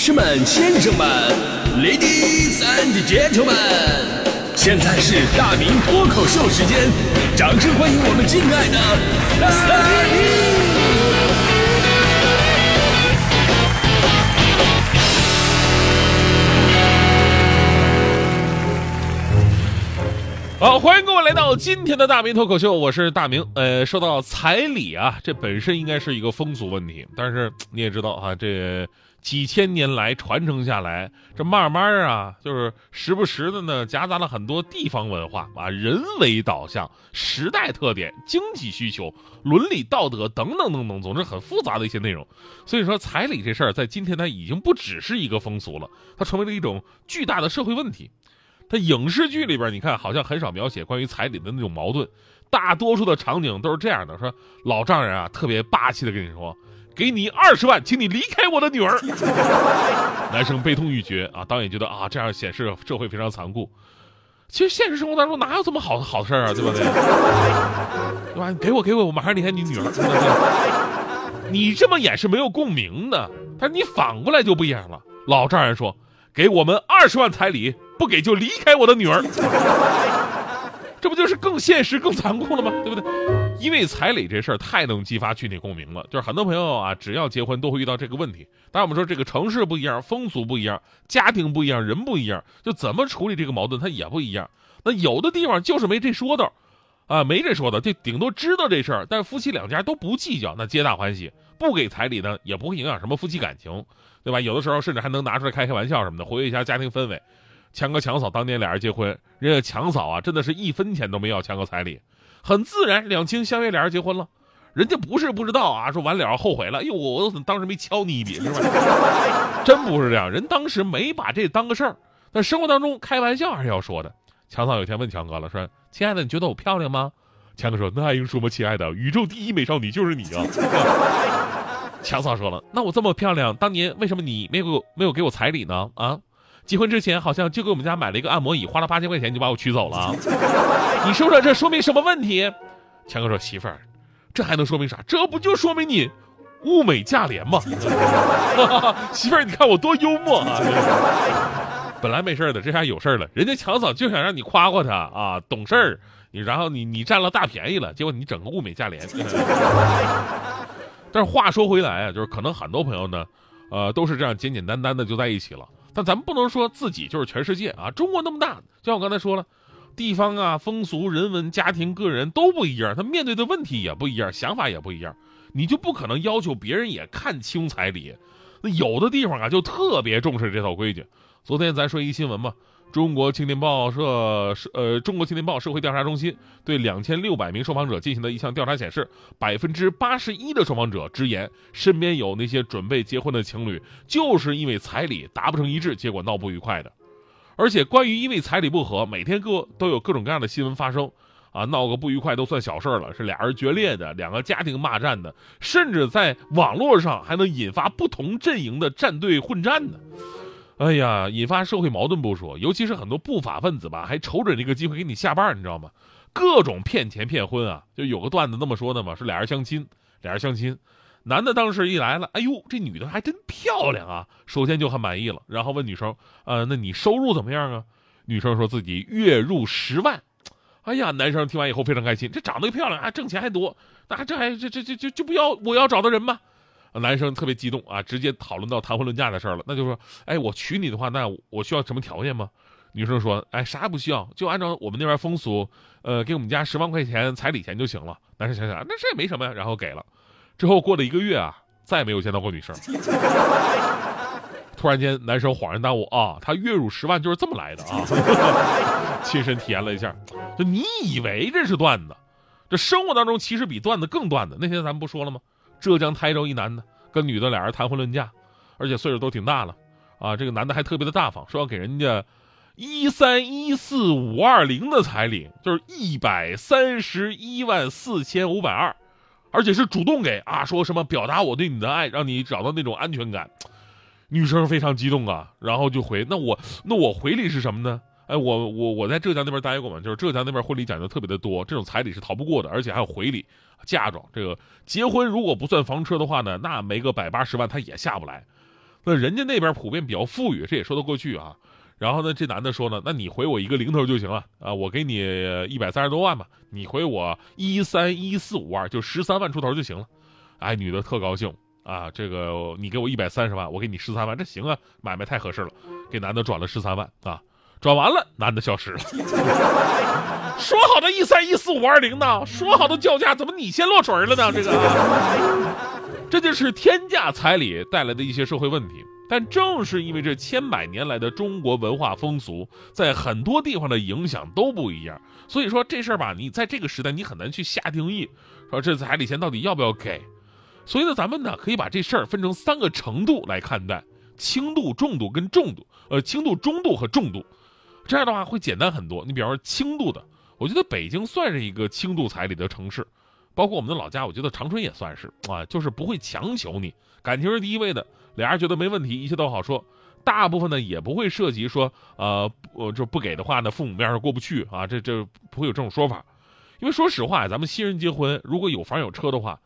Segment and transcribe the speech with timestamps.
[0.00, 1.06] 士们、先生们
[1.76, 3.52] ，Ladies and Gentlemen，
[4.56, 6.88] 现在是大明脱口秀时间，
[7.36, 8.78] 掌声欢迎我们敬爱的
[9.38, 9.46] 大
[10.08, 10.40] 明！
[20.58, 23.44] 好，欢迎各位来到今天的大明脱口秀，我是大明。
[23.54, 28.88] 呃，说到彩礼啊，这本身应该是一个风俗问题，但是你也知道啊，这
[29.20, 39.14] 几千年来传承下来，这慢慢啊，就是时不时的呢，夹杂了很多地方文化啊，人为导向、时代特点、经济需求、
[39.44, 42.26] 伦理道德等等等等，总之很复杂的一些内容。
[42.64, 48.10] 所以说，彩礼这事儿在今天它已经不只是一个风俗了，它成为了一种巨大的社会问题。
[48.68, 52.08] 它影视剧里边，你看好像很少描写关于彩礼的那种矛盾，
[52.50, 54.32] 大多数的场景都是这样的：说
[54.64, 56.56] 老丈人啊，特别霸气的跟你说，
[57.00, 59.00] 给你二十万，请你离开我的女儿。
[60.30, 63.66] 男生悲痛欲绝啊，导演觉得啊，这样显示社会非常残酷。
[64.50, 66.80] 其实现实生活当中哪有这么好的好事啊，对不对？
[68.34, 68.50] 对吧？
[68.50, 69.84] 你给我给我，我马上离开你女儿。
[71.50, 75.00] 你这么演是没有共鸣的，但是你反过来就不一样了。
[75.26, 75.96] 老丈人说，
[76.34, 77.74] 给我们二十万彩礼。
[77.98, 79.22] 不给就离开我的女儿，
[81.00, 82.70] 这不就是更现实、更残酷了吗？
[82.84, 83.04] 对不对？
[83.58, 88.46] 因为彩礼这事儿太能激发群体共鸣了，就是很多朋友啊，只要结婚都会遇到这个问题。
[88.70, 94.48] 当然，我们说这个城市不一样，风俗不一样，家庭不一样，人不一样，就怎么处理这个矛盾，它也不一样。
[94.84, 96.52] 那有的地方就是没这说道，
[97.06, 101.30] 啊，没这说的，就顶多知道这事儿，但夫妻两家都不计较，那皆大欢喜。
[101.58, 103.84] 不给彩礼呢，也不会影响什么夫妻感情，
[104.24, 104.40] 对吧？
[104.40, 107.20] 有的时候甚至还能拿出来开开玩笑什么的，活跃一下家庭氛围。
[107.72, 112.00] 强哥强嫂当年俩人结婚，人家强嫂啊，真的是一分钱都没要强哥彩礼，
[112.42, 114.28] 很自然，两情相悦，俩人结婚了。
[114.72, 119.62] 人家不是不知道啊，说完了后悔了，哟，我怎么当时没敲你一笔，是吧？
[119.64, 121.96] 真不是这样，人当时没把这当个事儿。
[122.32, 124.14] 但生活当中开玩笑还是要说的。
[124.48, 127.10] 强嫂有天问强哥了，说：“亲爱的，你觉得我漂亮吗？”
[127.56, 128.48] 强哥说：“那还用说吗？
[128.48, 130.46] 亲爱的，宇宙第一美少女就是你啊！”
[132.02, 135.90] 强嫂说了：“那我这么漂亮，当年为什么你没有没有给我彩礼呢？
[135.94, 136.18] 啊？”
[136.70, 140.14] 结婚之前好像就给我们家买了一个按摩椅，花了八千块钱就把我娶走了。
[141.04, 142.48] 你说说这说明什么问题？
[143.08, 143.76] 强哥说媳妇儿，
[144.32, 144.96] 这还能说明啥？
[145.04, 146.08] 这不就说明你
[146.62, 147.58] 物美价廉吗？
[149.12, 150.60] 媳妇儿，你看我多幽默啊！
[152.00, 153.26] 本来没事的，这下有事了。
[153.34, 155.98] 人家强嫂就想让你夸夸他啊，懂事儿。
[156.30, 159.04] 你然后你你占了大便宜了，结果你整个物美价廉。
[161.10, 163.24] 但是话说回来啊，就是可能很多朋友呢，
[163.72, 165.66] 呃，都是这样简简单单的就在一起了。
[166.00, 167.90] 但咱们不能说自己就是全世界啊！
[167.90, 169.44] 中国那么大，就像我刚才说了，
[169.94, 175.14] 地方啊、风俗、人文、家庭、个人都不一样，他面对的问题也不一样，想法也不一样，
[175.52, 178.16] 你就不可能要求别人也看清彩礼。
[178.62, 181.04] 那有的地方啊，就特别重视这套规矩。
[181.44, 182.54] 昨天咱说一新闻嘛。
[182.92, 189.08] 中国青年报社社呃，中国青年报社会调查中心对两千六百名受访者进行的一项调查显示，
[189.38, 196.92] 百分之八十一的受访者直言，身边有那些准备结婚的情侣，就是因为彩礼达不成一致，结果闹不愉快的。
[197.56, 201.10] 而且，关于因为彩礼不和，每天各都有各种各样的新闻发生，
[201.52, 209.98] 啊，闹个不愉快都算小事了，是俩人决裂的，两个家庭骂战的，甚至在网络上还能引发不同阵营的战队混战呢。
[210.80, 215.90] 哎呀，引发社会矛盾不说，尤其是很多不法分子吧，还瞅准这个机会给你下绊你知道吗？
[216.32, 217.84] 各种骗钱骗婚啊！
[217.94, 219.86] 就有个段子那么说的嘛，是俩人相亲，
[220.22, 220.78] 俩人相亲，
[221.24, 227.84] 男的当时一来了，哎呦，这女的还真漂亮啊，首先就很满意了，然后问女生，呃，那你收入怎么样啊？
[228.24, 230.22] 女生说自己月入十万，
[230.84, 233.76] 哎呀，男生听完以后非常开心，这长得漂亮，啊挣钱还多，
[234.08, 236.40] 那这还这这这就就不要我要找的人吗？
[236.94, 239.62] 男生特别激动啊，直接讨论到谈婚论嫁的事儿了。
[239.66, 242.50] 那就说，哎，我娶你的话，那我需要什么条件吗？
[242.92, 245.68] 女生说，哎，啥也不需要，就按照我们那边风俗，
[246.02, 248.18] 呃，给我们家十万块钱彩礼钱就行了。
[248.38, 250.04] 男生想想，那这也没什么呀，然后给了。
[250.58, 252.74] 之后过了一个月啊，再也没有见到过女生。
[254.76, 258.02] 突然间，男生恍然大悟啊，他月入十万就是这么来的啊！
[259.22, 260.16] 亲身体验了一下，
[260.58, 262.16] 就你以为这是段子，
[262.70, 264.56] 这生活当中其实比段子更段子。
[264.58, 265.38] 那天咱们不说了吗？
[265.80, 268.30] 浙江台州一男的跟女的俩人谈婚论嫁，
[268.78, 269.74] 而且岁数都挺大了，
[270.18, 272.24] 啊，这个男的还特别的大方，说要给人家
[272.76, 278.94] 一三一四五二零的彩礼，就是一百三十一万四千五百二，
[279.50, 283.50] 而且是主动给啊，说什么表达我对你的爱，让你找到那种安全感。
[284.28, 288.00] 女生非常激动啊，然后就回，那我那我回礼是什么呢？
[288.30, 293.44] 哎，我我我在浙江那边待过嘛，就是浙江那边婚礼讲究特别的多，这种彩礼是逃不过的，而且还有回礼、
[293.84, 294.24] 嫁妆。
[294.32, 294.56] 这个
[294.86, 298.46] 结婚如果不算房车的话呢，那没个百八十万他也下不来。
[299.02, 301.56] 那人家那边普遍比较富裕，这也说得过去啊。
[301.98, 305.16] 然后呢，这男的说呢，那你回我一个零头就行了啊，我给你
[305.68, 310.06] 一百三十多万吧，你回我一三一四五二，就十三万出头就行了。
[310.60, 315.70] 哎，女的特高兴啊，这个你给我一百三十万，我给你十三万，这行啊，买卖太合适了，
[316.12, 317.42] 给男的转了十三万啊。
[317.80, 318.98] 转完了，男的消失了。
[320.58, 322.44] 说好的一三一四五二零呢？
[322.44, 324.52] 说好的叫价，怎么你先落锤了呢？
[324.52, 324.70] 这个，
[326.28, 328.94] 这就是天价彩礼带来的一些社会问题。
[329.30, 335.18] 但正是因为这千百年来的中国文化风俗，在很多地方的影响都不一样，
[335.48, 338.28] 所以说这事儿吧，你在这个时代你很难去下定义，
[338.68, 340.20] 说这彩礼钱到底要不要给。
[340.84, 344.02] 所以呢，咱们呢可以把这事儿分成三个程度来看待：
[344.36, 345.86] 轻度、重度跟重度。
[346.10, 347.46] 呃，轻度、中度和重度。
[348.10, 349.24] 这样的话会简单很多。
[349.24, 350.20] 你比方说轻度的，
[350.58, 353.06] 我觉得北京算是一个轻度彩礼的城市，
[353.54, 356.92] 包括我们的老家，我觉得长春也算是啊，就是不会强求你，
[357.22, 358.04] 感情是第一位的，
[358.34, 359.84] 俩人觉得没问题，一切都好说。
[360.24, 366.24] 大部分呢也不会涉及说，呃，我就不给的话呢，父母面上过不去啊，这这不会有这种说法。
[366.80, 369.56] 因为说实话，咱们新人结婚，如果有房有车的话，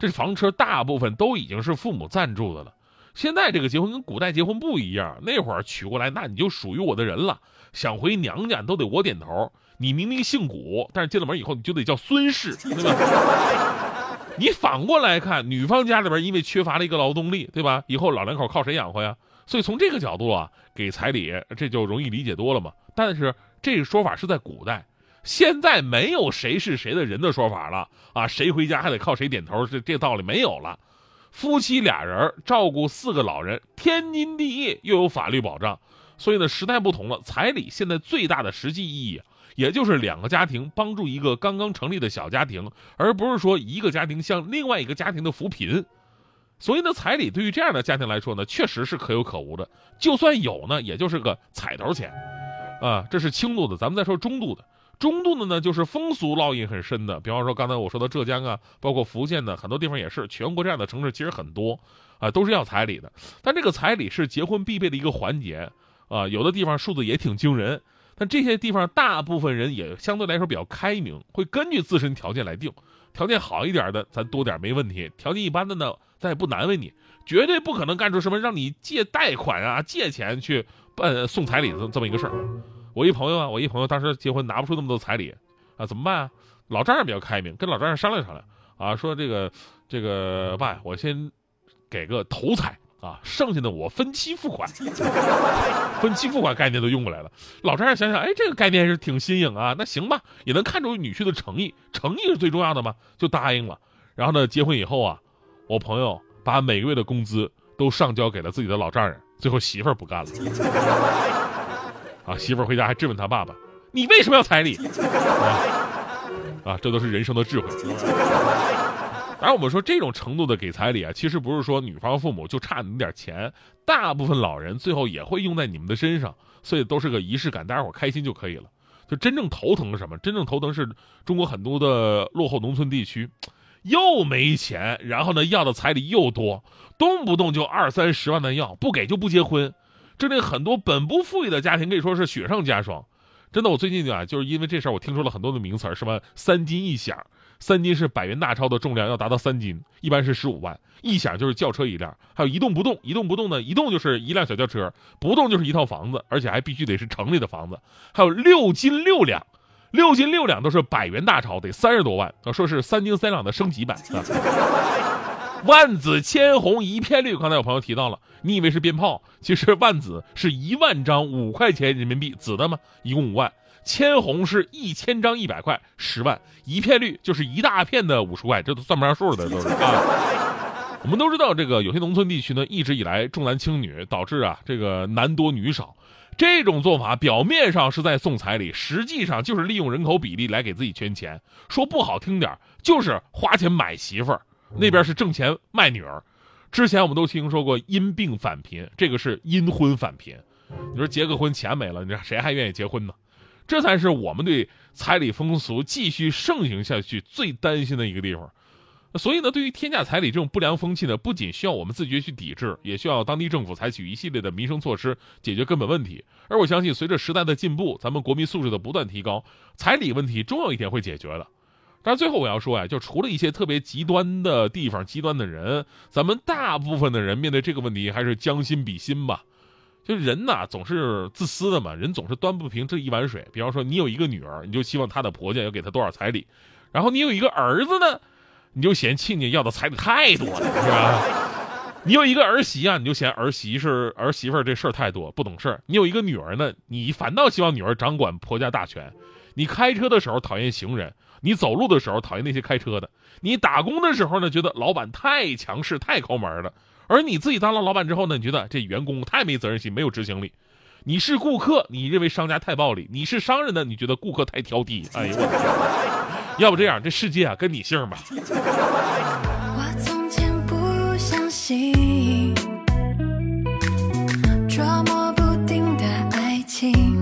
[0.00, 2.74] 这房车大部分都已经是父母赞助的了。
[3.14, 7.40] 现在这个结婚跟古代结婚不一样，那会儿娶过来，那你就属于我的人了。
[7.72, 9.52] 想回娘家都得我点头。
[9.78, 14.18] 你明明姓古，但是进了门以后你就得叫孙氏，对吧？
[14.38, 17.82] 你反过来看，女方家里边因为缺乏了一个劳动力，对吧？
[17.86, 19.16] 以后老两口靠谁养活呀？
[19.46, 22.72] 所以从这个角度啊，给彩礼这就容易理解多了嘛。
[22.96, 24.86] 但是这个说法是在古代，
[25.22, 28.26] 现在没有谁是谁的人的说法了啊！
[28.26, 30.78] 谁回家还得靠谁点头，这这道理没有了。
[31.34, 35.80] 夫妻俩人照顾四个老人，天经地义，又有法律保障。
[36.16, 39.20] 所以呢，时代不同了，彩礼现在最大的实际意义，
[39.56, 45.84] 也就是两个家庭帮助一个刚刚成立的小家庭，而不是说一个家庭向另外一个家庭的扶贫。
[46.60, 49.68] 所以呢，彩礼对于这样的家庭来说呢，确实是可有可无的。
[49.98, 52.12] 就算有呢，也就是个彩头钱，
[52.80, 53.76] 啊，这是轻度的。
[53.76, 54.64] 咱们再说中度的。
[55.04, 61.78] 中度的呢，就是风俗烙印很深的，比方说刚才我说的浙江啊，包括福建的很多地方也是，全国这样的城市其实很多，
[62.18, 63.12] 啊，都是要彩礼的。
[63.42, 65.70] 但这个彩礼是结婚必备的一个环节，
[66.08, 67.82] 啊，有的地方数字也挺惊人，
[68.14, 72.72] 但这些地方大部分人也相对来说比较开明，会根据自身条件来定。
[73.12, 76.94] 条件好一点的，咱多点没问题；条件一般的呢，咱也不难为你，
[77.26, 80.64] 绝对不可能干出什么让你借贷款啊、借钱去
[80.94, 82.32] 办送彩礼的这么一个事儿。
[82.94, 85.34] 我一朋友啊，我一朋友当时结婚拿不出那么多彩礼，
[85.76, 86.30] 啊，怎么办啊？
[86.68, 88.44] 老丈人比较开明，跟老丈人商量商量，
[88.78, 89.52] 啊，说这个
[89.88, 91.30] 这个爸，我先
[91.90, 94.66] 给个头彩啊，剩下的我分期付款，
[96.00, 97.30] 分期付款概念都用过来了。
[97.62, 103.78] 老丈人想想，哎，这个概念是挺新颖啊，那行吧，也能看出女婿的诚意，诚意是最重要的嘛，就答应了。
[104.14, 105.20] 然后呢，结婚以后啊，
[105.66, 110.30] 我朋友把每个月的工资都上交给了自己的老丈人，最后媳妇儿不干了。
[112.24, 113.54] 啊，媳妇儿回家还质问他爸爸
[113.92, 114.76] ：“你为什么要彩礼？”
[116.64, 117.68] 啊，这都是人生的智慧。
[119.38, 123.52] 当然，我们说这种程度的给彩礼啊，其实不是说女方父母就差你点钱，
[123.84, 128.64] 大部分老人最后也会用在你们的身上，所以都是个仪式感，大家伙开心就可以了。
[129.06, 130.16] 就真正头疼是什么？
[130.18, 130.88] 真正头疼是
[131.26, 133.28] 中国很多的落后农村地区，
[133.82, 136.64] 又没钱，然后呢要的彩礼又多，
[136.96, 139.74] 动不动就二三十万的要，不给就不结婚。
[140.18, 143.04] 这令很多本不富裕的家庭可以说是雪上加霜。
[143.52, 147.16] 真的，我最近啊，就是因为这事儿，我听说了很多的名词，什么三金一响，
[147.60, 157.78] 三金是百元大钞的重量要达到三斤，一般是十五万，一响就是轿车一辆，还有一动不动，一动不动呢，一动就是一辆小轿车，不动就是一套房子，而且还必须得是城里的房子，
[158.12, 159.46] 还有六斤六两，
[159.92, 165.13] 六斤六两都是百元大钞，得三十多万，说是三斤三两的升级版啊。
[165.66, 172.78] 万紫千红一片绿，刚才有朋友提到了，你以为是鞭炮，其实万紫是一万张五块钱人民币，紫的吗？
[173.02, 173.50] 一共五万，
[173.84, 181.00] 千红是一千张一百块，十万，一片绿就是一大片的五十块，这都算不上数的都是啊。
[181.02, 185.96] 我们都知道，这个有些农村地区呢，一直以来重男轻女，导致啊这个男多女少，
[186.36, 191.40] 这种做法表面上是在送彩礼，实际上就是利用人口比例来给自己圈钱，
[191.70, 194.42] 说不好听点就是花钱买媳妇儿。
[194.76, 196.22] 那边是挣钱卖女儿，
[196.72, 200.36] 之前我们都听说过因病返贫，这个是因婚返贫。
[200.92, 203.14] 你说结个婚钱没了，你说谁还愿意结婚呢？
[203.66, 208.50] 这才是我们对彩礼风俗继续盛行下去最担心的一个地方。
[209.14, 216.24] 所以呢，对于天价彩礼这种不良风气呢，不仅需要我们自觉去抵制，也需要当地政府采取一系列的民生措施解决根本问题。
[216.48, 219.44] 而我相信，随着时代的进步，咱们国民素质的不断提高，
[219.76, 221.46] 彩礼问题终有一天会解决的。
[222.04, 229.42] 但是最后我要说呀，就除了一些特别极端的地方、极端的人，咱们大部分的人面对这个问题还是将心比心吧。
[230.04, 233.48] 就人呐，总是自私的嘛，人总是端不平这一碗水。
[233.54, 236.42] 比方说，你有一个女儿，你就希望她的婆家要给她多少彩礼；
[236.92, 238.20] 然后你有一个儿子呢，
[238.74, 241.22] 你就嫌亲家要的彩礼太多了，是吧？
[242.04, 245.82] 你有一个儿媳啊，你就嫌儿媳是儿媳妇这事儿太多，不懂事儿。
[245.86, 249.10] 你有一个女儿呢，你反倒希望女儿掌管婆家大权。
[249.54, 253.10] 你开车的时候讨厌行人，你走路的时候讨厌那些开车的，
[253.42, 256.72] 你打工的时候呢，觉得老板太强势，太抠门了，
[257.06, 260.52] 而你自己当了老板之后呢，你觉得这员工太没责任心，没有执行力。
[261.04, 265.06] 你是顾客，你认为商家太暴力，你是商人呢，你觉得顾客太挑剔。
[265.12, 265.60] 哎呦我天。
[266.56, 268.16] 要不这样，这世界啊跟你姓吧。
[268.30, 272.54] 我从前不相信。
[274.66, 277.13] 捉摸不定的爱情。